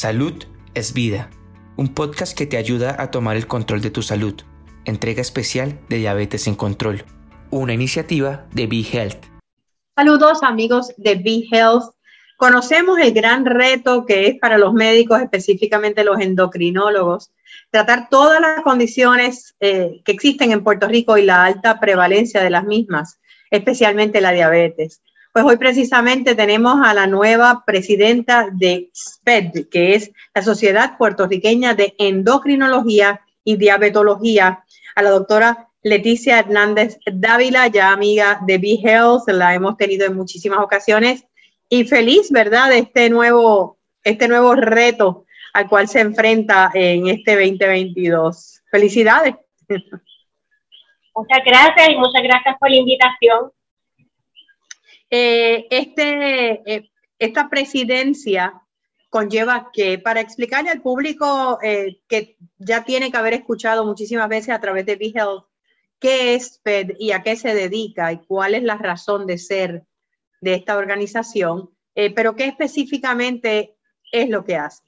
Salud 0.00 0.44
es 0.74 0.94
vida, 0.94 1.28
un 1.76 1.92
podcast 1.92 2.38
que 2.38 2.46
te 2.46 2.56
ayuda 2.56 2.94
a 3.02 3.10
tomar 3.10 3.36
el 3.36 3.48
control 3.48 3.80
de 3.80 3.90
tu 3.90 4.02
salud. 4.02 4.32
Entrega 4.84 5.20
especial 5.20 5.80
de 5.88 5.96
Diabetes 5.96 6.46
en 6.46 6.54
Control, 6.54 7.04
una 7.50 7.74
iniciativa 7.74 8.46
de 8.52 8.68
Be 8.68 8.82
Health. 8.82 9.24
Saludos 9.96 10.44
amigos 10.44 10.94
de 10.98 11.16
Be 11.16 11.48
Health. 11.50 11.96
Conocemos 12.36 13.00
el 13.00 13.12
gran 13.12 13.44
reto 13.44 14.06
que 14.06 14.28
es 14.28 14.38
para 14.38 14.56
los 14.56 14.72
médicos, 14.72 15.20
específicamente 15.20 16.04
los 16.04 16.20
endocrinólogos, 16.20 17.32
tratar 17.72 18.08
todas 18.08 18.40
las 18.40 18.62
condiciones 18.62 19.56
eh, 19.58 20.00
que 20.04 20.12
existen 20.12 20.52
en 20.52 20.62
Puerto 20.62 20.86
Rico 20.86 21.18
y 21.18 21.24
la 21.24 21.44
alta 21.44 21.80
prevalencia 21.80 22.40
de 22.40 22.50
las 22.50 22.62
mismas, 22.62 23.18
especialmente 23.50 24.20
la 24.20 24.30
diabetes. 24.30 25.02
Pues 25.32 25.44
hoy 25.44 25.56
precisamente 25.56 26.34
tenemos 26.34 26.78
a 26.84 26.94
la 26.94 27.06
nueva 27.06 27.62
presidenta 27.66 28.48
de 28.50 28.90
SPED, 28.94 29.68
que 29.70 29.94
es 29.94 30.10
la 30.34 30.42
Sociedad 30.42 30.96
Puertorriqueña 30.96 31.74
de 31.74 31.94
Endocrinología 31.98 33.20
y 33.44 33.56
Diabetología, 33.56 34.64
a 34.94 35.02
la 35.02 35.10
doctora 35.10 35.68
Leticia 35.82 36.40
Hernández 36.40 36.98
Dávila, 37.06 37.68
ya 37.68 37.92
amiga 37.92 38.40
de 38.44 38.58
Be 38.58 38.78
Health, 38.82 39.28
la 39.28 39.54
hemos 39.54 39.76
tenido 39.76 40.06
en 40.06 40.16
muchísimas 40.16 40.58
ocasiones 40.58 41.24
y 41.68 41.84
feliz, 41.84 42.30
¿verdad?, 42.30 42.70
de 42.70 42.78
este 42.78 43.10
nuevo, 43.10 43.78
este 44.02 44.26
nuevo 44.28 44.54
reto 44.54 45.24
al 45.52 45.68
cual 45.68 45.88
se 45.88 46.00
enfrenta 46.00 46.70
en 46.74 47.08
este 47.08 47.34
2022. 47.34 48.62
Felicidades. 48.70 49.34
Muchas 51.14 51.44
gracias 51.44 51.88
y 51.90 51.96
muchas 51.96 52.22
gracias 52.22 52.56
por 52.58 52.70
la 52.70 52.76
invitación. 52.76 53.52
Eh, 55.10 55.66
este, 55.70 56.62
eh, 56.70 56.90
esta 57.18 57.48
presidencia 57.48 58.60
conlleva 59.10 59.70
que, 59.72 59.98
para 59.98 60.20
explicarle 60.20 60.70
al 60.70 60.82
público 60.82 61.58
eh, 61.62 62.00
que 62.08 62.36
ya 62.58 62.84
tiene 62.84 63.10
que 63.10 63.16
haber 63.16 63.32
escuchado 63.34 63.86
muchísimas 63.86 64.28
veces 64.28 64.50
a 64.54 64.60
través 64.60 64.84
de 64.84 64.96
BeHealth, 64.96 65.46
qué 65.98 66.34
es 66.34 66.60
PED 66.62 66.96
y 66.98 67.12
a 67.12 67.22
qué 67.22 67.36
se 67.36 67.54
dedica 67.54 68.12
y 68.12 68.18
cuál 68.18 68.54
es 68.54 68.62
la 68.62 68.76
razón 68.76 69.26
de 69.26 69.38
ser 69.38 69.84
de 70.40 70.54
esta 70.54 70.76
organización, 70.76 71.70
pero 72.14 72.36
qué 72.36 72.44
específicamente 72.44 73.74
es 74.12 74.28
lo 74.28 74.44
que 74.44 74.54
hace. 74.54 74.84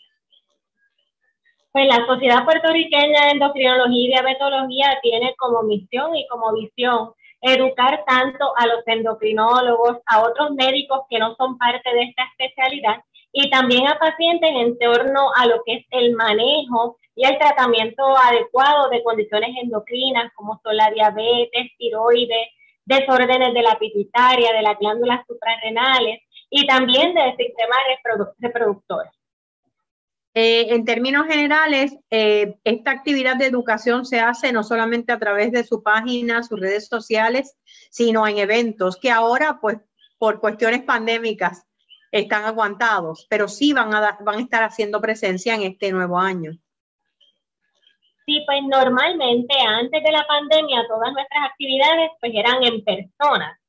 Pues 1.73 1.87
la 1.89 2.07
Sociedad 2.07 2.45
Puertorriqueña 2.45 3.25
de 3.25 3.31
Endocrinología 3.33 4.05
y 4.05 4.09
Diabetología 4.09 4.99
tiene 5.03 5.35
como 5.37 5.65
misión 5.65 6.15
y 6.15 6.27
como 6.29 6.53
visión 6.53 7.13
educar 7.41 8.05
tanto 8.07 8.53
a 8.57 8.67
los 8.67 8.87
endocrinólogos, 8.87 9.99
a 10.07 10.23
otros 10.23 10.53
médicos 10.53 11.03
que 11.09 11.19
no 11.19 11.35
son 11.37 11.57
parte 11.59 11.93
de 11.93 12.03
esta 12.03 12.25
especialidad 12.25 13.03
y 13.33 13.49
también 13.51 13.87
a 13.87 13.99
pacientes 13.99 14.51
en 14.51 14.79
torno 14.79 15.33
a 15.37 15.47
lo 15.47 15.63
que 15.65 15.75
es 15.75 15.87
el 15.91 16.15
manejo 16.15 16.99
y 17.15 17.25
el 17.25 17.39
tratamiento 17.39 18.03
adecuado 18.17 18.89
de 18.91 19.03
condiciones 19.03 19.51
endocrinas 19.63 20.33
como 20.35 20.61
son 20.63 20.77
la 20.77 20.91
diabetes, 20.91 21.71
tiroides, 21.79 22.49
desórdenes 22.85 23.55
de 23.55 23.63
la 23.63 23.79
pituitaria, 23.79 24.53
de 24.53 24.63
las 24.63 24.79
glándulas 24.79 25.25
suprarrenales 25.27 26.21
y 26.51 26.67
también 26.67 27.15
del 27.15 27.37
sistema 27.37 27.77
reproductor. 28.41 29.07
Eh, 30.33 30.73
en 30.75 30.85
términos 30.85 31.27
generales, 31.27 31.97
eh, 32.09 32.55
esta 32.63 32.93
actividad 32.93 33.37
de 33.37 33.47
educación 33.47 34.07
se 34.07 34.21
hace 34.21 34.53
no 34.53 34.63
solamente 34.63 35.13
a 35.13 35.19
través 35.19 35.51
de 35.51 35.65
su 35.65 35.83
página, 35.83 36.45
sus 36.45 36.61
redes 36.61 36.87
sociales, 36.87 37.57
sino 37.91 38.27
en 38.27 38.39
eventos 38.39 38.97
que 38.97 39.11
ahora, 39.11 39.59
pues, 39.61 39.79
por 40.19 40.39
cuestiones 40.39 40.83
pandémicas, 40.85 41.67
están 42.13 42.45
aguantados, 42.45 43.27
pero 43.29 43.49
sí 43.49 43.73
van 43.73 43.95
a, 43.95 44.19
van 44.21 44.39
a 44.39 44.43
estar 44.43 44.63
haciendo 44.63 45.01
presencia 45.01 45.55
en 45.55 45.63
este 45.63 45.93
nuevo 45.93 46.19
año. 46.19 46.53
Sí, 48.27 48.43
pues 48.47 48.61
normalmente 48.69 49.55
antes 49.59 50.03
de 50.03 50.13
la 50.13 50.25
pandemia 50.27 50.87
todas 50.87 51.13
nuestras 51.13 51.45
actividades 51.51 52.11
pues 52.21 52.33
eran 52.35 52.63
en 52.63 52.85
personas 52.85 53.60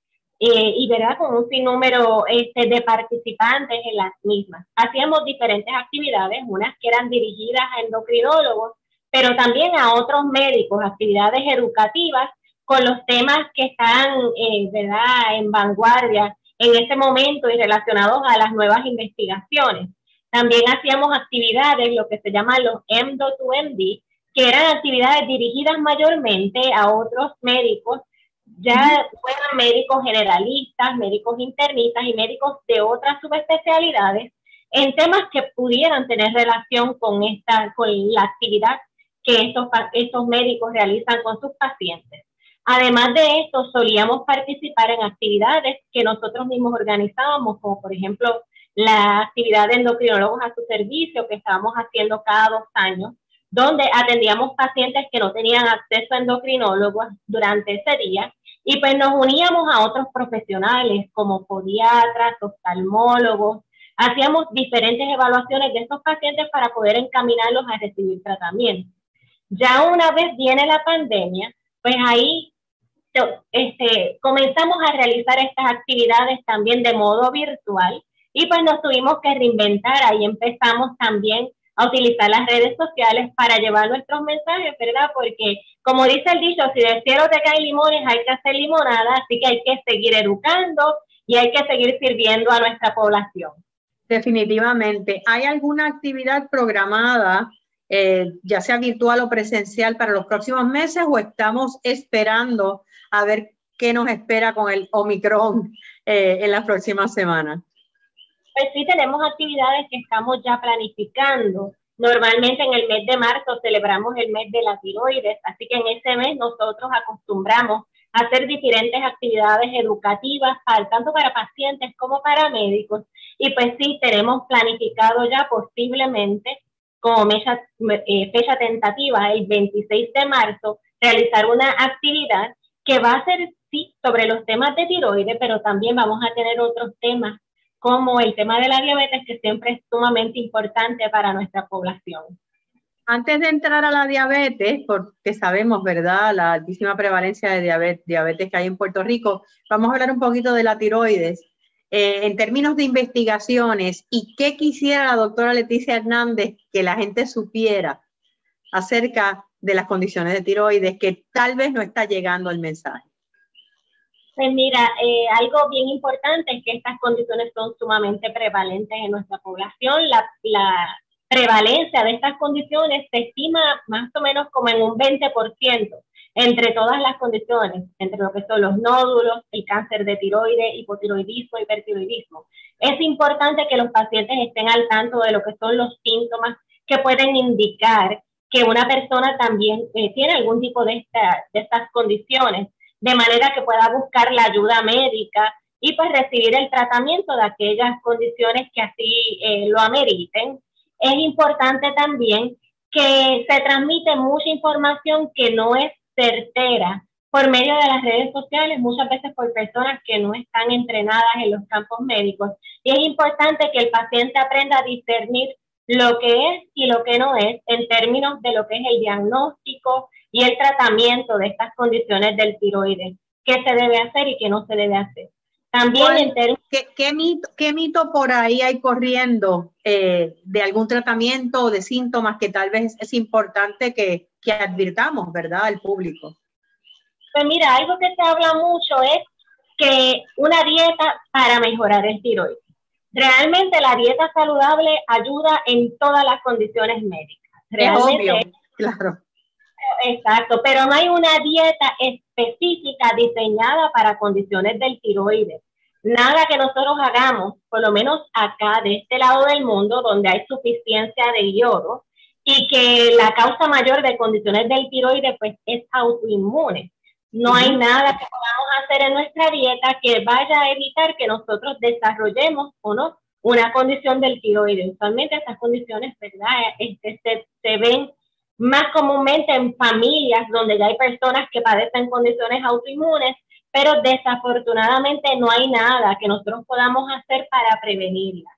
eh, 0.43 0.73
y 0.75 0.87
verdad 0.87 1.19
con 1.19 1.35
un 1.35 1.47
sinnúmero 1.49 2.25
este, 2.25 2.65
de 2.65 2.81
participantes 2.81 3.79
en 3.85 3.95
las 3.95 4.11
mismas. 4.23 4.65
Hacíamos 4.75 5.23
diferentes 5.23 5.71
actividades, 5.71 6.39
unas 6.47 6.75
que 6.81 6.87
eran 6.87 7.11
dirigidas 7.11 7.61
a 7.61 7.81
endocrinólogos, 7.81 8.71
pero 9.11 9.35
también 9.35 9.77
a 9.77 9.93
otros 9.93 10.25
médicos, 10.25 10.83
actividades 10.83 11.41
educativas 11.45 12.27
con 12.65 12.83
los 12.83 13.05
temas 13.05 13.51
que 13.53 13.65
están 13.65 14.17
eh, 14.35 14.67
¿verdad? 14.73 15.35
en 15.35 15.51
vanguardia 15.51 16.35
en 16.57 16.75
ese 16.75 16.95
momento 16.95 17.47
y 17.47 17.57
relacionados 17.57 18.23
a 18.27 18.39
las 18.39 18.51
nuevas 18.51 18.83
investigaciones. 18.83 19.89
También 20.31 20.63
hacíamos 20.75 21.15
actividades, 21.15 21.93
lo 21.93 22.07
que 22.07 22.19
se 22.19 22.31
llaman 22.31 22.63
los 22.63 22.81
M2MD, 22.87 24.01
que 24.33 24.47
eran 24.47 24.75
actividades 24.75 25.27
dirigidas 25.27 25.77
mayormente 25.77 26.61
a 26.73 26.91
otros 26.91 27.33
médicos 27.41 27.99
ya 28.59 29.07
fueran 29.21 29.57
médicos 29.57 30.03
generalistas, 30.03 30.95
médicos 30.97 31.35
internistas 31.39 32.03
y 32.03 32.13
médicos 32.13 32.57
de 32.67 32.81
otras 32.81 33.19
subespecialidades 33.21 34.31
en 34.71 34.95
temas 34.95 35.23
que 35.31 35.43
pudieran 35.55 36.07
tener 36.07 36.33
relación 36.33 36.97
con, 36.97 37.23
esta, 37.23 37.73
con 37.75 37.89
la 38.11 38.23
actividad 38.23 38.79
que 39.23 39.35
estos, 39.35 39.67
estos 39.93 40.27
médicos 40.27 40.73
realizan 40.73 41.21
con 41.23 41.39
sus 41.39 41.51
pacientes. 41.59 42.23
Además 42.65 43.13
de 43.13 43.41
esto, 43.41 43.69
solíamos 43.71 44.21
participar 44.25 44.91
en 44.91 45.03
actividades 45.03 45.77
que 45.91 46.03
nosotros 46.03 46.47
mismos 46.47 46.73
organizábamos, 46.73 47.59
como 47.59 47.81
por 47.81 47.93
ejemplo 47.93 48.43
la 48.75 49.21
actividad 49.21 49.67
de 49.67 49.75
endocrinólogos 49.75 50.39
a 50.41 50.53
su 50.53 50.61
servicio 50.67 51.27
que 51.27 51.35
estábamos 51.35 51.73
haciendo 51.73 52.23
cada 52.23 52.49
dos 52.49 52.63
años, 52.73 53.13
donde 53.49 53.83
atendíamos 53.93 54.51
pacientes 54.55 55.05
que 55.11 55.19
no 55.19 55.33
tenían 55.33 55.67
acceso 55.67 56.13
a 56.13 56.19
endocrinólogos 56.19 57.07
durante 57.27 57.73
ese 57.73 57.97
día 57.97 58.33
y 58.63 58.79
pues 58.79 58.95
nos 58.97 59.13
uníamos 59.13 59.73
a 59.73 59.85
otros 59.85 60.07
profesionales 60.13 61.09
como 61.13 61.45
podiatras, 61.45 62.35
oftalmólogos, 62.41 63.63
hacíamos 63.97 64.45
diferentes 64.51 65.07
evaluaciones 65.07 65.73
de 65.73 65.79
estos 65.81 66.01
pacientes 66.03 66.47
para 66.51 66.69
poder 66.69 66.97
encaminarlos 66.97 67.65
a 67.71 67.77
recibir 67.77 68.21
tratamiento. 68.23 68.89
Ya 69.49 69.83
una 69.91 70.11
vez 70.11 70.35
viene 70.37 70.65
la 70.65 70.83
pandemia, 70.83 71.51
pues 71.81 71.95
ahí 72.07 72.53
este, 73.51 74.17
comenzamos 74.21 74.77
a 74.87 74.93
realizar 74.93 75.37
estas 75.39 75.71
actividades 75.71 76.39
también 76.45 76.83
de 76.83 76.93
modo 76.93 77.31
virtual 77.31 78.01
y 78.33 78.47
pues 78.47 78.61
nos 78.63 78.81
tuvimos 78.81 79.17
que 79.21 79.33
reinventar, 79.33 79.97
ahí 80.05 80.23
empezamos 80.23 80.97
también 80.97 81.49
a 81.81 81.87
utilizar 81.87 82.29
las 82.29 82.45
redes 82.45 82.75
sociales 82.77 83.31
para 83.35 83.57
llevar 83.57 83.89
nuestros 83.89 84.21
mensajes, 84.21 84.75
¿verdad? 84.79 85.09
Porque, 85.13 85.61
como 85.81 86.05
dice 86.05 86.25
el 86.31 86.39
dicho, 86.39 86.63
si 86.75 86.81
del 86.81 87.01
cielo 87.03 87.23
te 87.31 87.41
caen 87.41 87.63
limones, 87.63 88.03
hay 88.05 88.23
que 88.23 88.31
hacer 88.31 88.55
limonada, 88.55 89.15
así 89.15 89.39
que 89.39 89.47
hay 89.47 89.61
que 89.65 89.81
seguir 89.87 90.13
educando 90.15 90.95
y 91.25 91.37
hay 91.37 91.51
que 91.51 91.65
seguir 91.65 91.97
sirviendo 91.99 92.51
a 92.51 92.59
nuestra 92.59 92.93
población. 92.93 93.51
Definitivamente. 94.07 95.23
¿Hay 95.25 95.43
alguna 95.43 95.87
actividad 95.87 96.49
programada, 96.51 97.49
eh, 97.89 98.33
ya 98.43 98.61
sea 98.61 98.77
virtual 98.77 99.21
o 99.21 99.29
presencial, 99.29 99.95
para 99.97 100.11
los 100.11 100.27
próximos 100.27 100.67
meses 100.67 101.03
o 101.07 101.17
estamos 101.17 101.79
esperando 101.81 102.83
a 103.09 103.25
ver 103.25 103.53
qué 103.77 103.91
nos 103.93 104.07
espera 104.07 104.53
con 104.53 104.71
el 104.71 104.87
Omicron 104.91 105.73
eh, 106.05 106.39
en 106.41 106.51
las 106.51 106.63
próximas 106.65 107.13
semanas? 107.13 107.61
Pues 108.53 108.69
sí 108.73 108.85
tenemos 108.85 109.21
actividades 109.25 109.87
que 109.89 109.97
estamos 109.97 110.37
ya 110.43 110.59
planificando. 110.61 111.71
Normalmente 111.97 112.63
en 112.63 112.73
el 112.73 112.87
mes 112.87 113.05
de 113.05 113.17
marzo 113.17 113.59
celebramos 113.61 114.15
el 114.17 114.31
mes 114.31 114.51
de 114.51 114.61
la 114.63 114.79
tiroides, 114.81 115.37
así 115.43 115.67
que 115.67 115.77
en 115.77 115.87
ese 115.87 116.17
mes 116.17 116.37
nosotros 116.37 116.89
acostumbramos 116.91 117.83
a 118.13 118.25
hacer 118.25 118.47
diferentes 118.47 119.01
actividades 119.03 119.69
educativas, 119.73 120.57
tanto 120.89 121.13
para 121.13 121.33
pacientes 121.33 121.95
como 121.97 122.21
para 122.21 122.49
médicos. 122.49 123.03
Y 123.37 123.53
pues 123.53 123.73
sí, 123.79 123.99
tenemos 124.01 124.43
planificado 124.49 125.29
ya 125.29 125.47
posiblemente 125.49 126.59
como 126.99 127.29
fecha, 127.29 127.59
eh, 128.05 128.31
fecha 128.31 128.57
tentativa 128.57 129.31
el 129.33 129.47
26 129.47 130.09
de 130.13 130.25
marzo 130.25 130.79
realizar 130.99 131.45
una 131.47 131.71
actividad 131.71 132.53
que 132.83 132.99
va 132.99 133.13
a 133.13 133.25
ser 133.25 133.49
sí 133.71 133.95
sobre 134.03 134.25
los 134.27 134.45
temas 134.45 134.75
de 134.75 134.85
tiroides, 134.85 135.37
pero 135.39 135.61
también 135.61 135.95
vamos 135.95 136.19
a 136.23 136.33
tener 136.33 136.59
otros 136.59 136.91
temas 136.99 137.39
como 137.81 138.19
el 138.19 138.35
tema 138.35 138.59
de 138.59 138.69
la 138.69 138.79
diabetes, 138.79 139.23
que 139.25 139.39
siempre 139.39 139.71
es 139.71 139.79
sumamente 139.91 140.37
importante 140.39 141.09
para 141.09 141.33
nuestra 141.33 141.67
población. 141.67 142.39
Antes 143.07 143.39
de 143.39 143.49
entrar 143.49 143.83
a 143.83 143.89
la 143.89 144.05
diabetes, 144.05 144.81
porque 144.85 145.33
sabemos, 145.33 145.83
¿verdad?, 145.83 146.35
la 146.35 146.53
altísima 146.53 146.95
prevalencia 146.95 147.49
de 147.49 147.99
diabetes, 148.05 148.51
que 148.51 148.57
hay 148.57 148.67
en 148.67 148.77
Puerto 148.77 149.03
Rico, 149.03 149.43
vamos 149.67 149.89
a 149.89 149.93
hablar 149.93 150.11
un 150.11 150.19
poquito 150.19 150.53
de 150.53 150.61
la 150.61 150.77
tiroides. 150.77 151.41
Eh, 151.89 152.27
en 152.27 152.37
términos 152.37 152.75
de 152.75 152.83
investigaciones, 152.83 154.05
¿y 154.11 154.35
qué 154.37 154.55
quisiera 154.55 155.07
la 155.07 155.15
doctora 155.15 155.51
Leticia 155.51 155.95
Hernández 155.95 156.57
que 156.71 156.83
la 156.83 156.95
gente 156.95 157.25
supiera 157.25 157.99
acerca 158.71 159.43
de 159.59 159.73
las 159.73 159.87
condiciones 159.87 160.33
de 160.33 160.41
tiroides 160.41 160.99
que 160.99 161.25
tal 161.33 161.55
vez 161.55 161.71
no 161.73 161.81
está 161.81 162.05
llegando 162.05 162.51
el 162.51 162.59
mensaje? 162.59 163.10
Pues 164.41 164.53
mira, 164.53 164.89
eh, 164.99 165.25
algo 165.39 165.69
bien 165.69 165.87
importante 165.87 166.51
es 166.51 166.63
que 166.65 166.71
estas 166.71 166.99
condiciones 166.99 167.51
son 167.53 167.75
sumamente 167.77 168.31
prevalentes 168.31 168.97
en 168.97 169.11
nuestra 169.11 169.37
población. 169.37 170.09
La, 170.09 170.97
prevalencia 171.27 172.03
de 172.03 172.13
estas 172.13 172.39
condiciones 172.39 173.07
se 173.11 173.19
estima 173.19 173.59
más 173.85 174.09
o 174.15 174.19
menos 174.19 174.47
como 174.49 174.69
en 174.69 174.81
un 174.81 174.97
20% 174.97 175.95
entre 176.33 176.73
todas 176.73 176.99
las 177.01 177.17
condiciones, 177.19 177.83
entre 177.99 178.17
lo 178.17 178.33
que 178.33 178.43
son 178.47 178.61
los 178.61 178.77
nódulos, 178.79 179.43
el 179.51 179.63
cáncer 179.63 180.05
de 180.05 180.15
tiroides, 180.15 180.73
hipotiroidismo, 180.73 181.59
hipertiroidismo. 181.59 182.47
Es 182.79 182.99
importante 182.99 183.67
que 183.69 183.77
los 183.77 183.91
pacientes 183.91 184.35
estén 184.47 184.67
al 184.69 184.87
tanto 184.89 185.19
de 185.19 185.33
lo 185.33 185.43
que 185.43 185.55
son 185.59 185.77
los 185.77 185.99
síntomas 186.03 186.57
que 186.87 186.97
pueden 186.97 187.35
indicar 187.35 188.23
que 188.49 188.63
una 188.63 188.87
persona 188.87 189.37
también 189.37 189.83
eh, 189.93 190.11
tiene 190.15 190.33
algún 190.33 190.59
tipo 190.59 190.83
de, 190.83 191.05
de 191.53 191.59
estas 191.59 191.91
condiciones, 191.91 192.69
de 193.01 193.15
manera 193.15 193.51
que 193.53 193.63
pueda 193.63 193.89
buscar 193.89 194.31
la 194.31 194.45
ayuda 194.45 194.81
médica 194.83 195.53
y 195.79 195.93
pues 195.95 196.09
recibir 196.11 196.55
el 196.55 196.69
tratamiento 196.69 197.35
de 197.35 197.43
aquellas 197.43 198.01
condiciones 198.03 198.69
que 198.73 198.81
así 198.81 199.39
eh, 199.43 199.65
lo 199.67 199.79
ameriten. 199.79 200.59
Es 200.99 201.13
importante 201.15 201.91
también 201.93 202.55
que 202.91 203.45
se 203.49 203.61
transmite 203.61 204.15
mucha 204.15 204.49
información 204.49 205.31
que 205.33 205.51
no 205.51 205.75
es 205.75 205.91
certera 206.15 207.03
por 207.31 207.49
medio 207.49 207.73
de 207.75 207.87
las 207.87 208.03
redes 208.03 208.31
sociales, 208.33 208.77
muchas 208.79 209.09
veces 209.09 209.33
por 209.33 209.53
personas 209.53 209.99
que 210.05 210.19
no 210.19 210.33
están 210.33 210.69
entrenadas 210.69 211.33
en 211.43 211.51
los 211.51 211.61
campos 211.69 212.01
médicos. 212.01 212.51
Y 212.83 212.91
es 212.91 212.99
importante 212.99 213.69
que 213.71 213.79
el 213.79 213.89
paciente 213.89 214.37
aprenda 214.37 214.79
a 214.79 214.83
discernir 214.83 215.49
lo 215.87 216.19
que 216.19 216.27
es 216.27 216.63
y 216.75 216.85
lo 216.87 217.03
que 217.03 217.17
no 217.17 217.35
es 217.35 217.61
en 217.65 217.87
términos 217.87 218.41
de 218.41 218.51
lo 218.51 218.67
que 218.67 218.75
es 218.75 218.81
el 218.87 218.99
diagnóstico 218.99 220.09
y 220.31 220.43
el 220.43 220.57
tratamiento 220.57 221.37
de 221.37 221.47
estas 221.47 221.73
condiciones 221.75 222.37
del 222.37 222.57
tiroides, 222.59 223.17
qué 223.43 223.53
se 223.53 223.75
debe 223.75 223.97
hacer 223.97 224.27
y 224.27 224.37
qué 224.39 224.49
no 224.49 224.65
se 224.65 224.75
debe 224.75 224.95
hacer. 224.95 225.29
También 225.71 226.17
en 226.17 226.33
términos... 226.33 226.59
¿Qué, 226.69 227.13
mito, 227.13 227.49
¿Qué, 227.55 227.73
mito, 227.73 228.11
por 228.11 228.31
ahí 228.31 228.61
hay 228.61 228.81
corriendo 228.81 229.73
eh, 229.83 230.35
de 230.43 230.61
algún 230.61 230.87
tratamiento 230.87 231.63
o 231.63 231.71
de 231.71 231.81
síntomas 231.81 232.37
que 232.39 232.49
tal 232.49 232.69
vez 232.69 232.97
es 232.99 233.13
importante 233.13 233.93
que, 233.93 234.29
que 234.41 234.51
advirtamos, 234.51 235.31
¿verdad?, 235.31 235.63
al 235.63 235.79
público. 235.79 236.35
Pues 237.33 237.45
mira, 237.45 237.75
algo 237.75 237.97
que 237.99 238.13
se 238.13 238.21
habla 238.21 238.53
mucho 238.55 239.01
es 239.01 239.23
que 239.77 240.23
una 240.35 240.63
dieta 240.63 241.21
para 241.31 241.59
mejorar 241.59 242.05
el 242.05 242.21
tiroides. 242.21 242.57
Realmente 243.13 243.79
la 243.79 243.95
dieta 243.95 244.29
saludable 244.33 244.99
ayuda 245.07 245.61
en 245.65 245.97
todas 245.97 246.23
las 246.23 246.41
condiciones 246.43 247.01
médicas. 247.03 247.51
Realmente, 247.69 248.39
es 248.39 248.53
claro. 248.75 249.17
Exacto, 250.03 250.61
pero 250.63 250.85
no 250.85 250.93
hay 250.93 251.09
una 251.09 251.39
dieta 251.43 251.95
específica 251.99 253.13
diseñada 253.15 253.91
para 253.91 254.17
condiciones 254.17 254.79
del 254.79 254.99
tiroides. 255.01 255.61
Nada 256.03 256.45
que 256.49 256.57
nosotros 256.57 256.97
hagamos, 256.99 257.55
por 257.69 257.81
lo 257.81 257.91
menos 257.91 258.21
acá 258.33 258.81
de 258.83 258.97
este 258.97 259.19
lado 259.19 259.45
del 259.45 259.63
mundo, 259.63 260.01
donde 260.01 260.29
hay 260.29 260.45
suficiencia 260.47 261.25
de 261.33 261.53
yodo, 261.53 262.05
y 262.43 262.67
que 262.67 263.15
la 263.15 263.33
causa 263.33 263.67
mayor 263.67 264.01
de 264.01 264.17
condiciones 264.17 264.67
del 264.67 264.89
tiroides 264.89 265.35
pues 265.39 265.55
es 265.65 265.83
autoinmune. 265.91 266.91
No 267.31 267.53
hay 267.53 267.75
nada 267.77 268.17
que 268.17 268.25
podamos 268.25 268.67
hacer 268.83 269.07
en 269.07 269.13
nuestra 269.13 269.51
dieta 269.51 269.99
que 270.01 270.23
vaya 270.25 270.61
a 270.61 270.71
evitar 270.71 271.15
que 271.15 271.27
nosotros 271.27 271.77
desarrollemos 271.79 272.73
o 272.81 272.93
no 272.93 273.17
una 273.43 273.71
condición 273.71 274.19
del 274.19 274.41
tiroides. 274.41 274.93
Usualmente 274.93 275.35
estas 275.35 275.57
condiciones, 275.59 276.15
¿verdad? 276.19 276.73
Este, 276.79 277.19
se, 277.23 277.47
se 277.61 277.77
ven 277.77 278.11
más 278.61 278.83
comúnmente 278.93 279.51
en 279.53 279.75
familias 279.75 280.47
donde 280.51 280.77
ya 280.77 280.85
hay 280.85 280.97
personas 280.97 281.49
que 281.51 281.61
padecen 281.61 282.09
condiciones 282.09 282.63
autoinmunes, 282.63 283.35
pero 283.71 284.01
desafortunadamente 284.01 285.35
no 285.37 285.49
hay 285.49 285.69
nada 285.69 286.17
que 286.19 286.27
nosotros 286.27 286.65
podamos 286.67 287.09
hacer 287.11 287.47
para 287.49 287.79
prevenirlas. 287.81 288.53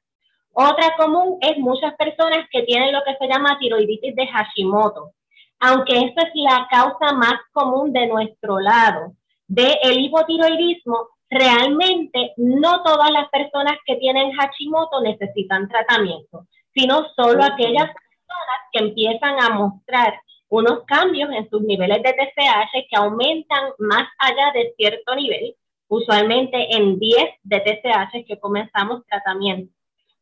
Otra 0.51 0.95
común 0.97 1.38
es 1.41 1.57
muchas 1.57 1.95
personas 1.95 2.47
que 2.51 2.63
tienen 2.63 2.94
lo 2.94 3.03
que 3.03 3.15
se 3.15 3.27
llama 3.27 3.57
tiroiditis 3.59 4.15
de 4.15 4.27
Hashimoto 4.27 5.13
aunque 5.65 5.97
esta 5.97 6.23
es 6.23 6.31
la 6.35 6.67
causa 6.69 7.13
más 7.13 7.35
común 7.53 7.94
de 7.94 8.07
nuestro 8.07 8.59
lado 8.59 9.13
del 9.47 9.77
el 9.83 10.00
hipotiroidismo, 10.01 11.07
realmente 11.29 12.33
no 12.35 12.83
todas 12.83 13.09
las 13.11 13.29
personas 13.29 13.77
que 13.85 13.95
tienen 13.95 14.33
Hashimoto 14.33 15.01
necesitan 15.01 15.69
tratamiento, 15.69 16.47
sino 16.73 17.07
solo 17.15 17.44
aquellas 17.44 17.89
personas 18.33 18.59
que 18.71 18.80
empiezan 18.80 19.39
a 19.39 19.50
mostrar 19.50 20.19
unos 20.50 20.83
cambios 20.85 21.30
en 21.31 21.50
sus 21.50 21.62
niveles 21.62 22.01
de 22.03 22.13
TSH 22.13 22.88
que 22.89 22.95
aumentan 22.95 23.71
más 23.80 24.07
allá 24.19 24.51
de 24.53 24.74
cierto 24.77 25.15
nivel, 25.15 25.56
usualmente 25.88 26.75
en 26.75 27.00
10 27.00 27.24
de 27.44 27.59
TSH 27.59 28.25
que 28.27 28.39
comenzamos 28.39 29.06
tratamiento. 29.07 29.74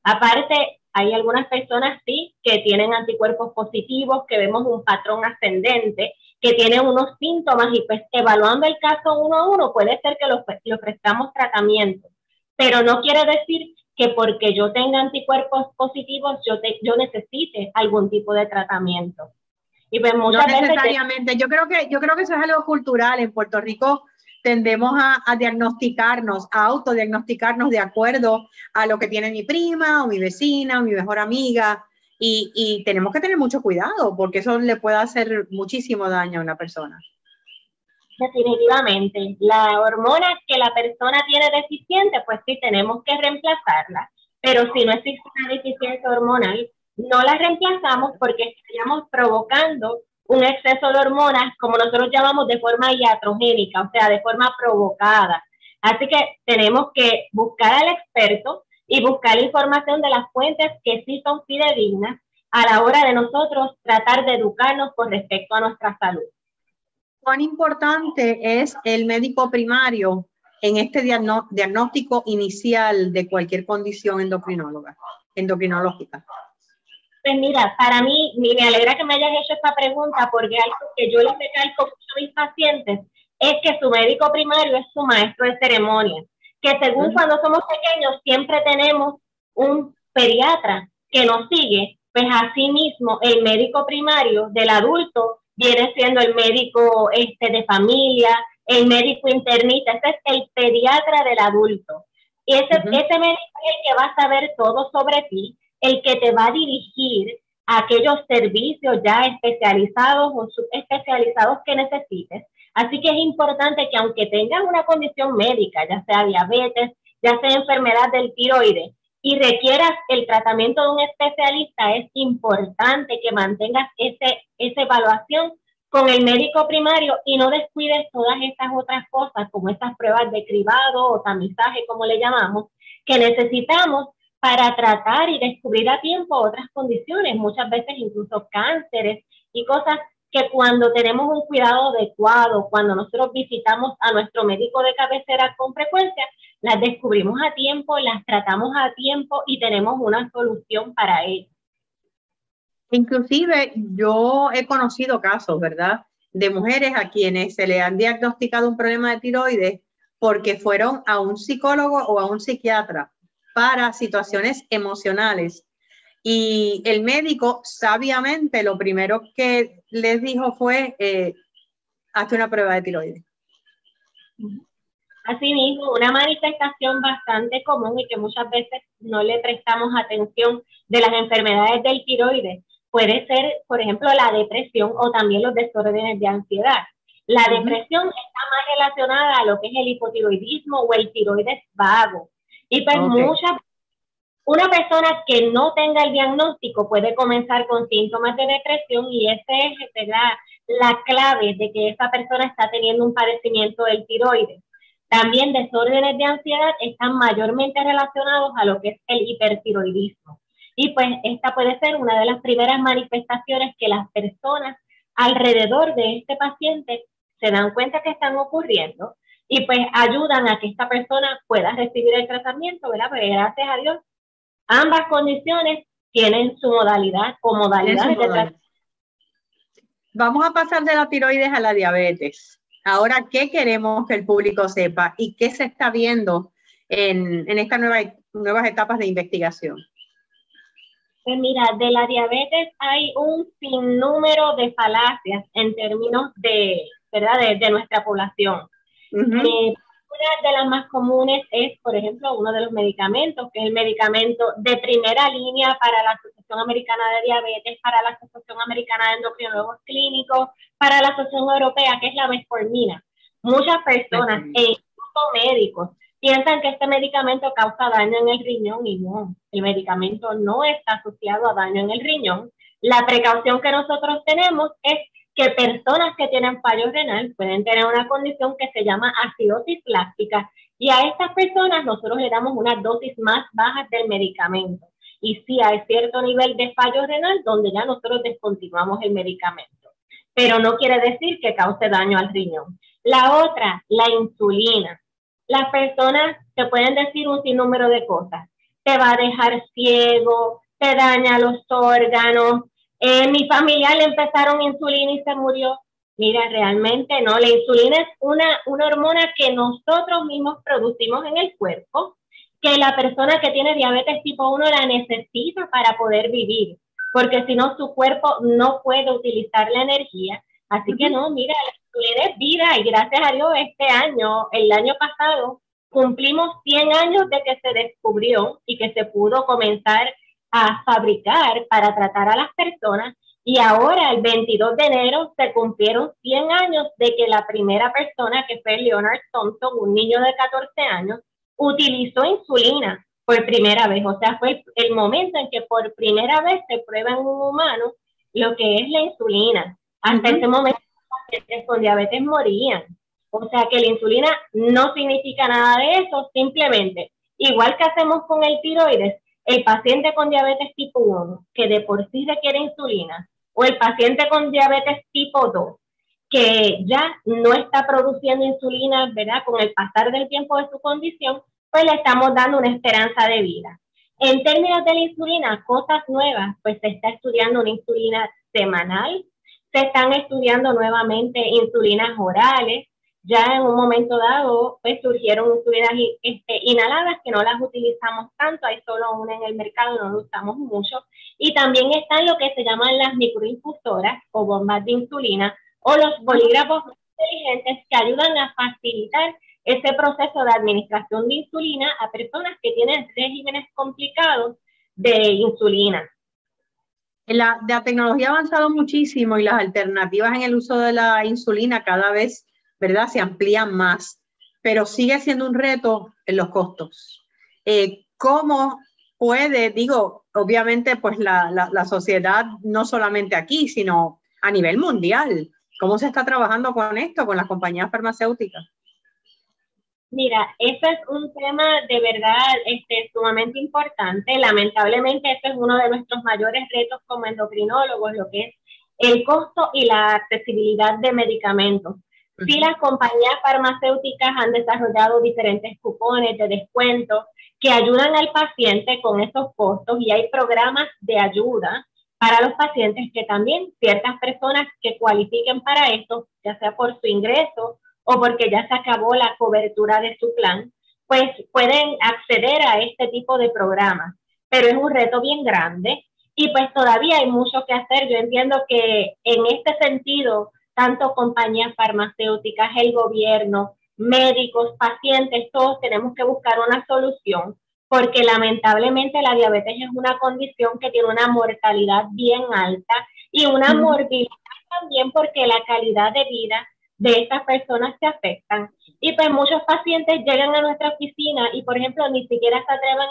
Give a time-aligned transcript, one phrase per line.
[0.04, 6.54] Aparte, hay algunas personas, sí, que tienen anticuerpos positivos, que vemos un patrón ascendente, que
[6.54, 10.28] tienen unos síntomas y pues evaluando el caso uno a uno puede ser que
[10.64, 12.10] le ofrezcamos tratamiento,
[12.56, 18.34] pero no quiere decir que porque yo tenga anticuerpos positivos yo, yo necesite algún tipo
[18.34, 19.32] de tratamiento.
[19.90, 21.36] Y pues muchas no necesariamente.
[21.36, 24.06] yo creo que yo creo que eso es algo cultural en Puerto Rico
[24.42, 30.20] tendemos a, diagnosticarnos, a autodiagnosticarnos de acuerdo a lo que tiene mi prima o mi
[30.20, 31.86] vecina o mi mejor amiga.
[32.24, 36.56] Y, tenemos que tener mucho cuidado porque eso le puede hacer muchísimo daño a una
[36.56, 37.00] persona.
[38.22, 39.36] Definitivamente.
[39.40, 44.12] La hormona que la persona tiene deficiente, pues sí, tenemos que reemplazarla.
[44.40, 50.88] Pero si no existe una deficiencia hormonal, no la reemplazamos porque estaríamos provocando un exceso
[50.90, 55.44] de hormonas, como nosotros llamamos de forma iatrogénica, o sea, de forma provocada.
[55.82, 61.24] Así que tenemos que buscar al experto y buscar información de las fuentes que sí
[61.26, 62.22] son fidedignas
[62.52, 66.30] a la hora de nosotros tratar de educarnos con respecto a nuestra salud.
[67.22, 70.28] ¿Cuán importante es el médico primario
[70.60, 74.98] en este diagnóstico inicial de cualquier condición endocrinóloga,
[75.36, 76.26] endocrinológica?
[77.24, 81.12] Pues mira, para mí, me alegra que me hayas hecho esta pregunta porque algo que
[81.12, 83.00] yo les recalco a mis pacientes
[83.38, 86.24] es que su médico primario es su maestro de ceremonia,
[86.60, 89.16] que según cuando somos pequeños siempre tenemos
[89.54, 96.22] un pediatra que nos sigue, pues así mismo el médico primario del adulto viene siendo
[96.22, 98.30] el médico este, de familia,
[98.66, 102.06] el médico internista, ese es el pediatra del adulto.
[102.46, 106.16] Y ese, ese médico es el que va a saber todo sobre ti, el que
[106.16, 112.44] te va a dirigir a aquellos servicios ya especializados o subespecializados que necesites.
[112.74, 116.92] Así que es importante que aunque tengas una condición médica, ya sea diabetes,
[117.22, 123.32] ya sea enfermedad del tiroides, y requieras el tratamiento de un especialista, es importante que
[123.32, 125.54] mantengas ese, esa evaluación
[125.90, 130.46] con el médico primario y no descuides todas estas otras cosas, como estas pruebas de
[130.46, 132.70] cribado o tamizaje, como le llamamos,
[133.06, 134.08] que necesitamos
[134.40, 139.24] para tratar y descubrir a tiempo otras condiciones, muchas veces incluso cánceres
[139.54, 140.00] y cosas
[140.32, 145.74] que cuando tenemos un cuidado adecuado, cuando nosotros visitamos a nuestro médico de cabecera con
[145.74, 146.24] frecuencia,
[146.62, 151.48] las descubrimos a tiempo, las tratamos a tiempo y tenemos una solución para ello.
[152.92, 156.06] Inclusive yo he conocido casos, ¿verdad?
[156.34, 159.82] De mujeres a quienes se le han diagnosticado un problema de tiroides
[160.20, 163.12] porque fueron a un psicólogo o a un psiquiatra
[163.56, 165.66] para situaciones emocionales.
[166.24, 171.34] Y el médico sabiamente lo primero que les dijo fue, eh,
[172.14, 173.24] hazte una prueba de tiroides.
[175.26, 181.14] Asimismo, una manifestación bastante común y que muchas veces no le prestamos atención de las
[181.14, 186.84] enfermedades del tiroides puede ser, por ejemplo, la depresión o también los desórdenes de ansiedad.
[187.26, 192.30] La depresión está más relacionada a lo que es el hipotiroidismo o el tiroides vago.
[192.68, 193.52] Y pues muchas
[194.46, 199.44] una persona que no tenga el diagnóstico puede comenzar con síntomas de depresión y esa
[199.96, 204.64] es la, la clave de que esa persona está teniendo un padecimiento del tiroides.
[205.10, 210.40] También desórdenes de ansiedad están mayormente relacionados a lo que es el hipertiroidismo.
[210.76, 214.78] Y pues esta puede ser una de las primeras manifestaciones que las personas
[215.16, 217.04] alrededor de este paciente
[217.40, 219.16] se dan cuenta que están ocurriendo
[219.48, 223.10] y pues ayudan a que esta persona pueda recibir el tratamiento, ¿verdad?
[223.10, 223.98] Pues gracias a Dios,
[224.72, 228.56] ambas condiciones tienen su modalidad o modalidad de.
[230.14, 232.60] Vamos a pasar de la tiroides a la diabetes.
[232.84, 236.52] Ahora, ¿qué queremos que el público sepa y qué se está viendo
[236.90, 239.78] en, en estas nueva, nuevas etapas de investigación?
[241.24, 247.58] Pues mira, de la diabetes hay un sinnúmero de falacias en términos de, ¿verdad?
[247.60, 248.68] de, nuestra población.
[249.12, 249.74] Eh,
[250.22, 253.74] una de las más comunes es, por ejemplo, uno de los medicamentos, que es el
[253.74, 259.18] medicamento de primera línea para la Asociación Americana de Diabetes, para la Asociación Americana de
[259.18, 263.04] Endocrinólogos Clínicos, para la Asociación Europea, que es la metformina.
[263.42, 269.00] Muchas personas, e incluso médicos, piensan que este medicamento causa daño en el riñón y
[269.00, 272.52] no, el medicamento no está asociado a daño en el riñón.
[272.82, 275.00] La precaución que nosotros tenemos es
[275.36, 280.50] que personas que tienen fallo renal pueden tener una condición que se llama acidosis plástica
[280.78, 284.88] y a estas personas nosotros le damos una dosis más baja del medicamento.
[285.22, 289.90] Y si hay cierto nivel de fallo renal donde ya nosotros descontinuamos el medicamento.
[290.34, 292.80] Pero no quiere decir que cause daño al riñón.
[293.04, 295.02] La otra, la insulina
[295.52, 298.48] las personas te pueden decir un sinnúmero de cosas.
[298.84, 302.62] Te va a dejar ciego, te daña los órganos.
[303.04, 305.80] Eh, mi familia le empezaron insulina y se murió.
[306.18, 307.38] Mira, realmente no.
[307.40, 312.18] La insulina es una, una hormona que nosotros mismos producimos en el cuerpo,
[312.62, 316.78] que la persona que tiene diabetes tipo 1 la necesita para poder vivir,
[317.12, 320.44] porque si no, su cuerpo no puede utilizar la energía.
[320.70, 321.56] Así que no, mira,
[322.24, 327.42] es vida y gracias a Dios este año, el año pasado, cumplimos 100 años de
[327.44, 330.14] que se descubrió y que se pudo comenzar
[330.52, 336.12] a fabricar para tratar a las personas y ahora el 22 de enero se cumplieron
[336.22, 340.82] 100 años de que la primera persona, que fue Leonard Thompson, un niño de 14
[340.82, 341.20] años,
[341.58, 344.04] utilizó insulina por primera vez.
[344.06, 347.94] O sea, fue el, momento en que por primera vez se prueba en un humano
[348.34, 349.78] lo que es la insulina.
[350.02, 350.80] Hasta ese momento
[351.10, 352.84] pacientes con diabetes morían.
[353.32, 358.44] O sea que la insulina no significa nada de eso, simplemente, igual que hacemos con
[358.44, 363.64] el tiroides, el paciente con diabetes tipo 1, que de por sí requiere insulina, o
[363.64, 365.76] el paciente con diabetes tipo 2,
[366.30, 369.44] que ya no está produciendo insulina, ¿verdad?
[369.46, 373.42] Con el pasar del tiempo de su condición, pues le estamos dando una esperanza de
[373.42, 373.80] vida.
[374.20, 379.26] En términos de la insulina, cosas nuevas, pues se está estudiando una insulina semanal,
[379.74, 382.88] se están estudiando nuevamente insulinas orales.
[383.24, 385.92] Ya en un momento dado, pues surgieron insulinas
[386.24, 390.20] este, inhaladas que no las utilizamos tanto, hay solo una en el mercado, no lo
[390.22, 391.06] usamos mucho.
[391.38, 396.20] Y también están lo que se llaman las microinfusoras o bombas de insulina o los
[396.22, 396.84] bolígrafos
[397.18, 399.36] inteligentes que ayudan a facilitar
[399.66, 404.58] ese proceso de administración de insulina a personas que tienen regímenes complicados
[404.96, 406.10] de insulina.
[407.28, 411.84] La, la, tecnología ha avanzado muchísimo y las alternativas en el uso de la insulina
[411.84, 412.46] cada vez,
[412.82, 414.20] ¿verdad?, se amplían más,
[414.62, 417.26] pero sigue siendo un reto en los costos.
[417.64, 418.80] Eh, ¿Cómo
[419.18, 425.98] puede, digo, obviamente, pues la, la, sociedad, no solamente aquí, sino a nivel mundial, cómo
[425.98, 428.66] se está trabajando con esto, con las compañías farmacéuticas?
[430.10, 434.38] Mira, ese es un tema de verdad este, sumamente importante.
[434.38, 438.56] Lamentablemente, este es uno de nuestros mayores retos como endocrinólogos, lo que es
[438.98, 441.96] el costo y la accesibilidad de medicamentos.
[442.46, 447.26] Sí, las compañías farmacéuticas han desarrollado diferentes cupones de descuento
[447.60, 451.86] que ayudan al paciente con esos costos y hay programas de ayuda
[452.18, 457.08] para los pacientes que también ciertas personas que cualifiquen para esto, ya sea por su
[457.08, 460.72] ingreso o porque ya se acabó la cobertura de su plan,
[461.08, 464.16] pues pueden acceder a este tipo de programas.
[464.50, 466.06] Pero es un reto bien grande
[466.36, 468.08] y pues todavía hay mucho que hacer.
[468.10, 476.14] Yo entiendo que en este sentido, tanto compañías farmacéuticas, el gobierno, médicos, pacientes, todos tenemos
[476.16, 477.58] que buscar una solución
[477.92, 482.94] porque lamentablemente la diabetes es una condición que tiene una mortalidad bien alta
[483.34, 484.30] y una morbilidad
[484.80, 486.66] también porque la calidad de vida
[486.98, 488.72] de estas personas se afectan.
[489.02, 493.10] Y pues muchos pacientes llegan a nuestra oficina y, por ejemplo, ni siquiera se atreven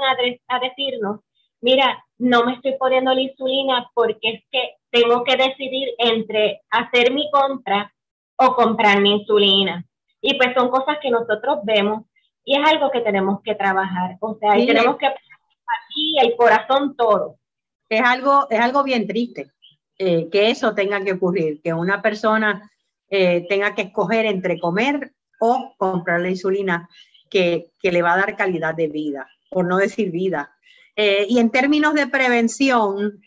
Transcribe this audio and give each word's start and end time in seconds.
a, 0.48 0.56
a 0.56 0.60
decirnos, 0.60 1.20
mira, 1.60 2.02
no 2.20 2.44
me 2.44 2.54
estoy 2.54 2.76
poniendo 2.78 3.12
la 3.14 3.20
insulina 3.22 3.90
porque 3.94 4.18
es 4.22 4.42
que 4.52 4.76
tengo 4.90 5.24
que 5.24 5.36
decidir 5.36 5.88
entre 5.98 6.60
hacer 6.70 7.12
mi 7.12 7.30
compra 7.30 7.92
o 8.36 8.54
comprar 8.54 9.00
mi 9.00 9.12
insulina. 9.12 9.84
Y 10.20 10.34
pues 10.34 10.54
son 10.54 10.70
cosas 10.70 10.98
que 11.00 11.10
nosotros 11.10 11.60
vemos 11.64 12.04
y 12.44 12.56
es 12.58 12.66
algo 12.66 12.90
que 12.90 13.00
tenemos 13.00 13.40
que 13.42 13.54
trabajar. 13.54 14.16
O 14.20 14.36
sea, 14.38 14.52
tenemos 14.52 14.96
que 14.98 15.06
aquí 15.06 16.16
el 16.20 16.36
corazón 16.36 16.94
todo. 16.96 17.36
Es 17.88 18.02
algo, 18.02 18.46
es 18.50 18.60
algo 18.60 18.82
bien 18.82 19.06
triste 19.06 19.50
eh, 19.98 20.28
que 20.30 20.50
eso 20.50 20.74
tenga 20.74 21.02
que 21.02 21.12
ocurrir, 21.12 21.60
que 21.62 21.72
una 21.72 22.02
persona 22.02 22.70
eh, 23.08 23.46
tenga 23.48 23.74
que 23.74 23.82
escoger 23.82 24.26
entre 24.26 24.60
comer 24.60 25.12
o 25.40 25.74
comprar 25.78 26.20
la 26.20 26.30
insulina 26.30 26.88
que, 27.30 27.72
que, 27.80 27.90
le 27.90 28.02
va 28.02 28.12
a 28.12 28.18
dar 28.18 28.36
calidad 28.36 28.74
de 28.74 28.88
vida, 28.88 29.26
por 29.50 29.64
no 29.64 29.78
decir 29.78 30.10
vida. 30.10 30.54
Eh, 30.97 31.26
y 31.28 31.38
en 31.38 31.50
términos 31.50 31.94
de 31.94 32.06
prevención, 32.06 33.20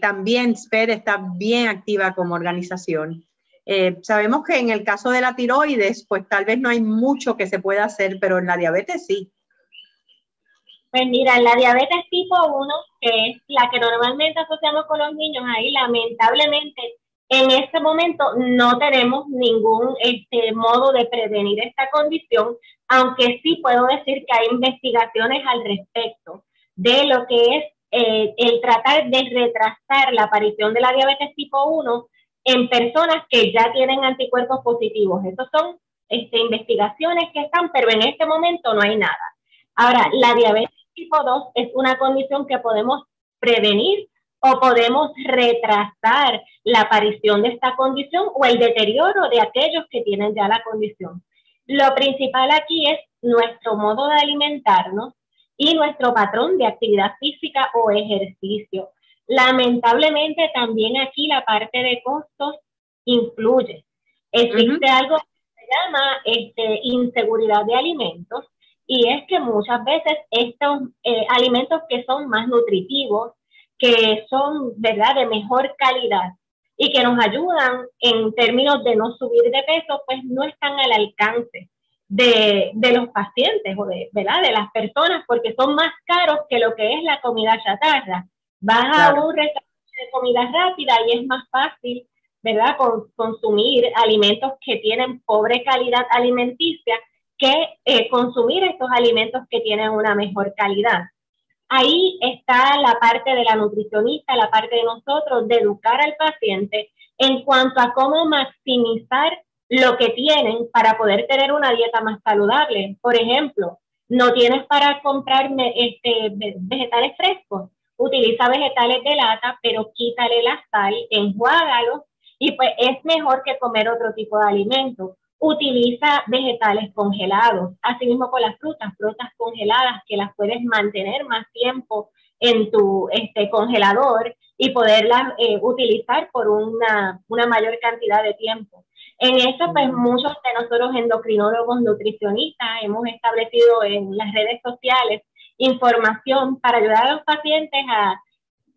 también 0.00 0.54
SPED 0.54 0.90
está 0.90 1.18
bien 1.38 1.68
activa 1.68 2.14
como 2.14 2.34
organización. 2.34 3.24
Eh, 3.64 3.98
sabemos 4.02 4.42
que 4.44 4.58
en 4.58 4.70
el 4.70 4.84
caso 4.84 5.10
de 5.10 5.20
la 5.20 5.36
tiroides, 5.36 6.04
pues 6.08 6.28
tal 6.28 6.44
vez 6.44 6.58
no 6.58 6.68
hay 6.68 6.80
mucho 6.80 7.36
que 7.36 7.46
se 7.46 7.60
pueda 7.60 7.84
hacer, 7.84 8.18
pero 8.20 8.38
en 8.38 8.46
la 8.46 8.56
diabetes 8.56 9.06
sí. 9.06 9.30
Pues 10.90 11.06
mira, 11.06 11.36
en 11.36 11.44
la 11.44 11.54
diabetes 11.54 12.04
tipo 12.10 12.36
1, 12.44 12.74
que 13.00 13.30
es 13.30 13.36
la 13.48 13.70
que 13.70 13.78
normalmente 13.78 14.40
asociamos 14.40 14.84
con 14.86 14.98
los 14.98 15.14
niños, 15.14 15.44
ahí 15.56 15.70
lamentablemente 15.72 16.82
en 17.28 17.50
este 17.50 17.80
momento 17.80 18.24
no 18.36 18.78
tenemos 18.78 19.26
ningún 19.28 19.94
este, 20.00 20.52
modo 20.52 20.92
de 20.92 21.06
prevenir 21.06 21.60
esta 21.64 21.88
condición, 21.90 22.56
aunque 22.88 23.40
sí 23.42 23.58
puedo 23.62 23.86
decir 23.86 24.24
que 24.26 24.38
hay 24.38 24.48
investigaciones 24.50 25.42
al 25.46 25.64
respecto 25.64 26.44
de 26.74 27.04
lo 27.06 27.26
que 27.26 27.56
es 27.56 27.64
eh, 27.90 28.34
el 28.38 28.60
tratar 28.60 29.08
de 29.10 29.30
retrasar 29.34 30.12
la 30.12 30.24
aparición 30.24 30.72
de 30.72 30.80
la 30.80 30.92
diabetes 30.92 31.34
tipo 31.34 31.64
1 31.64 32.06
en 32.44 32.68
personas 32.68 33.24
que 33.28 33.52
ya 33.52 33.72
tienen 33.72 34.04
anticuerpos 34.04 34.60
positivos. 34.64 35.24
Esas 35.24 35.48
son 35.52 35.78
este, 36.08 36.38
investigaciones 36.38 37.30
que 37.32 37.40
están, 37.40 37.70
pero 37.72 37.90
en 37.90 38.02
este 38.02 38.26
momento 38.26 38.74
no 38.74 38.82
hay 38.82 38.96
nada. 38.96 39.34
Ahora, 39.74 40.08
la 40.12 40.34
diabetes 40.34 40.76
tipo 40.94 41.22
2 41.22 41.48
es 41.54 41.70
una 41.74 41.98
condición 41.98 42.46
que 42.46 42.58
podemos 42.58 43.04
prevenir 43.38 44.08
o 44.40 44.58
podemos 44.58 45.12
retrasar 45.24 46.42
la 46.64 46.80
aparición 46.82 47.42
de 47.42 47.50
esta 47.50 47.76
condición 47.76 48.28
o 48.34 48.44
el 48.44 48.58
deterioro 48.58 49.28
de 49.28 49.40
aquellos 49.40 49.84
que 49.90 50.02
tienen 50.02 50.34
ya 50.34 50.48
la 50.48 50.62
condición. 50.62 51.22
Lo 51.66 51.94
principal 51.94 52.50
aquí 52.50 52.88
es 52.88 52.98
nuestro 53.22 53.76
modo 53.76 54.08
de 54.08 54.16
alimentarnos 54.16 55.14
y 55.56 55.74
nuestro 55.74 56.14
patrón 56.14 56.58
de 56.58 56.66
actividad 56.66 57.12
física 57.20 57.70
o 57.74 57.90
ejercicio. 57.90 58.90
Lamentablemente 59.26 60.50
también 60.54 61.00
aquí 61.00 61.28
la 61.28 61.44
parte 61.44 61.78
de 61.78 62.02
costos 62.04 62.56
influye. 63.04 63.84
Existe 64.32 64.88
algo 64.88 65.16
que 65.16 65.60
se 65.60 65.66
llama 65.70 66.00
este, 66.24 66.80
inseguridad 66.82 67.64
de 67.64 67.74
alimentos 67.74 68.46
y 68.86 69.08
es 69.08 69.24
que 69.28 69.38
muchas 69.38 69.84
veces 69.84 70.18
estos 70.30 70.82
eh, 71.04 71.26
alimentos 71.30 71.82
que 71.88 72.04
son 72.04 72.28
más 72.28 72.48
nutritivos, 72.48 73.32
que 73.78 74.24
son 74.28 74.72
¿verdad? 74.76 75.14
de 75.14 75.26
mejor 75.26 75.74
calidad 75.78 76.30
y 76.76 76.92
que 76.92 77.02
nos 77.02 77.18
ayudan 77.24 77.86
en 78.00 78.32
términos 78.34 78.82
de 78.84 78.96
no 78.96 79.12
subir 79.16 79.44
de 79.44 79.62
peso, 79.62 80.02
pues 80.06 80.24
no 80.24 80.44
están 80.44 80.78
al 80.78 80.92
alcance 80.92 81.70
de, 82.14 82.72
de, 82.74 82.92
los 82.92 83.08
pacientes 83.08 83.74
o 83.78 83.86
de, 83.86 84.10
¿verdad? 84.12 84.42
de 84.42 84.52
las 84.52 84.70
personas 84.70 85.24
porque 85.26 85.54
son 85.58 85.74
más 85.74 85.90
caros 86.04 86.40
que 86.50 86.58
lo 86.58 86.74
que 86.74 86.92
es 86.92 87.02
la 87.04 87.22
comida 87.22 87.58
chatarra. 87.64 88.26
Vas 88.60 88.84
a 88.84 89.14
un 89.14 89.34
restaurante 89.34 89.92
de 89.98 90.10
comida 90.12 90.42
rápida 90.52 90.94
y 91.06 91.18
es 91.18 91.26
más 91.26 91.48
fácil, 91.50 92.06
¿verdad?, 92.42 92.76
consumir 93.16 93.86
alimentos 93.96 94.52
que 94.60 94.76
tienen 94.76 95.20
pobre 95.20 95.64
calidad 95.64 96.04
alimenticia 96.10 96.96
que 97.38 97.78
eh, 97.86 98.10
consumir 98.10 98.62
estos 98.64 98.90
alimentos 98.94 99.44
que 99.48 99.60
tienen 99.60 99.88
una 99.88 100.14
mejor 100.14 100.52
calidad. 100.54 101.04
Ahí 101.70 102.18
está 102.20 102.78
la 102.78 102.98
parte 103.00 103.34
de 103.34 103.44
la 103.44 103.56
nutricionista, 103.56 104.36
la 104.36 104.50
parte 104.50 104.76
de 104.76 104.84
nosotros 104.84 105.48
de 105.48 105.56
educar 105.56 105.98
al 105.98 106.14
paciente 106.16 106.90
en 107.16 107.42
cuanto 107.42 107.80
a 107.80 107.94
cómo 107.94 108.26
maximizar 108.26 109.32
lo 109.72 109.96
que 109.96 110.10
tienen 110.10 110.70
para 110.70 110.98
poder 110.98 111.26
tener 111.26 111.50
una 111.50 111.72
dieta 111.72 112.02
más 112.02 112.20
saludable. 112.22 112.98
Por 113.00 113.16
ejemplo, 113.16 113.78
no 114.06 114.34
tienes 114.34 114.66
para 114.66 115.00
comprarme 115.00 115.72
este, 115.74 116.30
vegetales 116.60 117.16
frescos, 117.16 117.70
utiliza 117.96 118.50
vegetales 118.50 119.02
de 119.02 119.16
lata, 119.16 119.58
pero 119.62 119.90
quítale 119.94 120.42
la 120.42 120.62
sal, 120.70 120.94
enjuágalo 121.08 122.04
y 122.38 122.52
pues 122.52 122.68
es 122.76 123.02
mejor 123.04 123.42
que 123.46 123.58
comer 123.58 123.88
otro 123.88 124.12
tipo 124.12 124.38
de 124.38 124.44
alimento. 124.46 125.16
Utiliza 125.38 126.22
vegetales 126.26 126.92
congelados, 126.92 127.72
así 127.80 128.04
mismo 128.04 128.30
con 128.30 128.42
las 128.42 128.58
frutas, 128.58 128.92
frutas 128.98 129.30
congeladas 129.38 130.02
que 130.06 130.18
las 130.18 130.36
puedes 130.36 130.62
mantener 130.64 131.24
más 131.24 131.46
tiempo 131.50 132.10
en 132.40 132.70
tu 132.70 133.08
este, 133.10 133.48
congelador 133.48 134.36
y 134.58 134.68
poderlas 134.68 135.32
eh, 135.38 135.58
utilizar 135.62 136.28
por 136.30 136.48
una 136.48 137.46
mayor 137.48 137.78
cantidad 137.80 138.22
de 138.22 138.34
tiempo. 138.34 138.84
En 139.24 139.36
eso, 139.36 139.72
pues 139.72 139.92
muchos 139.92 140.32
de 140.42 140.52
nosotros 140.60 140.96
endocrinólogos 140.96 141.80
nutricionistas 141.80 142.68
hemos 142.82 143.06
establecido 143.06 143.84
en 143.84 144.16
las 144.16 144.32
redes 144.34 144.60
sociales 144.64 145.22
información 145.58 146.58
para 146.58 146.78
ayudar 146.78 147.06
a 147.06 147.12
los 147.12 147.22
pacientes 147.22 147.84
a 147.88 148.20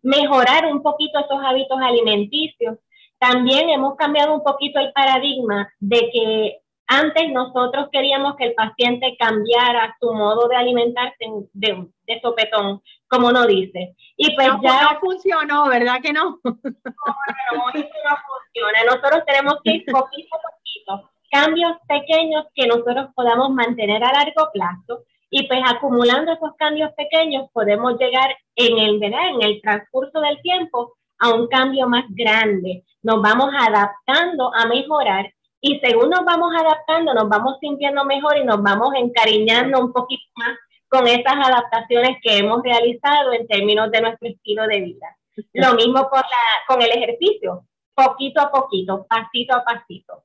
mejorar 0.04 0.66
un 0.66 0.84
poquito 0.84 1.18
esos 1.18 1.40
hábitos 1.44 1.76
alimenticios. 1.80 2.78
También 3.18 3.70
hemos 3.70 3.96
cambiado 3.96 4.34
un 4.34 4.44
poquito 4.44 4.78
el 4.78 4.92
paradigma 4.92 5.68
de 5.80 6.10
que 6.12 6.58
antes 6.88 7.32
nosotros 7.32 7.88
queríamos 7.90 8.36
que 8.36 8.44
el 8.44 8.54
paciente 8.54 9.16
cambiara 9.18 9.96
su 10.00 10.12
modo 10.12 10.48
de 10.48 10.56
alimentarse 10.56 11.24
de, 11.52 11.88
de 12.06 12.20
sopetón, 12.20 12.80
como 13.08 13.32
no 13.32 13.46
dice. 13.46 13.94
Y 14.16 14.34
pues 14.34 14.48
ya 14.62 14.82
no 14.82 15.00
funcionó, 15.00 15.68
¿verdad 15.68 16.00
que 16.02 16.12
no? 16.12 16.38
No, 16.44 17.58
no, 17.58 17.68
eso 17.74 17.88
no 18.08 18.16
funciona. 18.26 18.84
Nosotros 18.86 19.22
tenemos 19.26 19.56
que 19.62 19.72
ir 19.72 19.84
poquito 19.92 20.36
a 20.36 20.40
poquito, 20.40 21.10
cambios 21.30 21.76
pequeños 21.88 22.46
que 22.54 22.66
nosotros 22.66 23.08
podamos 23.14 23.50
mantener 23.50 24.02
a 24.02 24.12
largo 24.12 24.50
plazo 24.52 25.04
y 25.30 25.46
pues 25.46 25.60
acumulando 25.66 26.32
esos 26.32 26.54
cambios 26.56 26.92
pequeños 26.94 27.48
podemos 27.52 27.98
llegar 27.98 28.36
en 28.54 28.78
el, 28.78 29.02
en 29.02 29.42
el 29.42 29.60
transcurso 29.60 30.20
del 30.20 30.40
tiempo 30.42 30.94
a 31.18 31.30
un 31.30 31.48
cambio 31.48 31.88
más 31.88 32.04
grande. 32.08 32.84
Nos 33.02 33.20
vamos 33.22 33.50
adaptando 33.58 34.52
a 34.54 34.66
mejorar 34.66 35.32
y 35.60 35.80
según 35.80 36.10
nos 36.10 36.24
vamos 36.24 36.52
adaptando, 36.54 37.14
nos 37.14 37.28
vamos 37.28 37.56
sintiendo 37.60 38.04
mejor 38.04 38.36
y 38.36 38.44
nos 38.44 38.62
vamos 38.62 38.90
encariñando 38.94 39.80
un 39.80 39.92
poquito 39.92 40.24
más 40.36 40.56
con 40.88 41.06
esas 41.08 41.34
adaptaciones 41.34 42.18
que 42.22 42.38
hemos 42.38 42.62
realizado 42.62 43.32
en 43.32 43.46
términos 43.46 43.90
de 43.90 44.00
nuestro 44.00 44.28
estilo 44.28 44.66
de 44.66 44.80
vida. 44.80 45.16
Lo 45.52 45.74
mismo 45.74 46.08
con, 46.08 46.20
la, 46.20 46.66
con 46.68 46.80
el 46.82 46.90
ejercicio, 46.90 47.66
poquito 47.94 48.40
a 48.40 48.50
poquito, 48.50 49.06
pasito 49.08 49.54
a 49.54 49.64
pasito. 49.64 50.24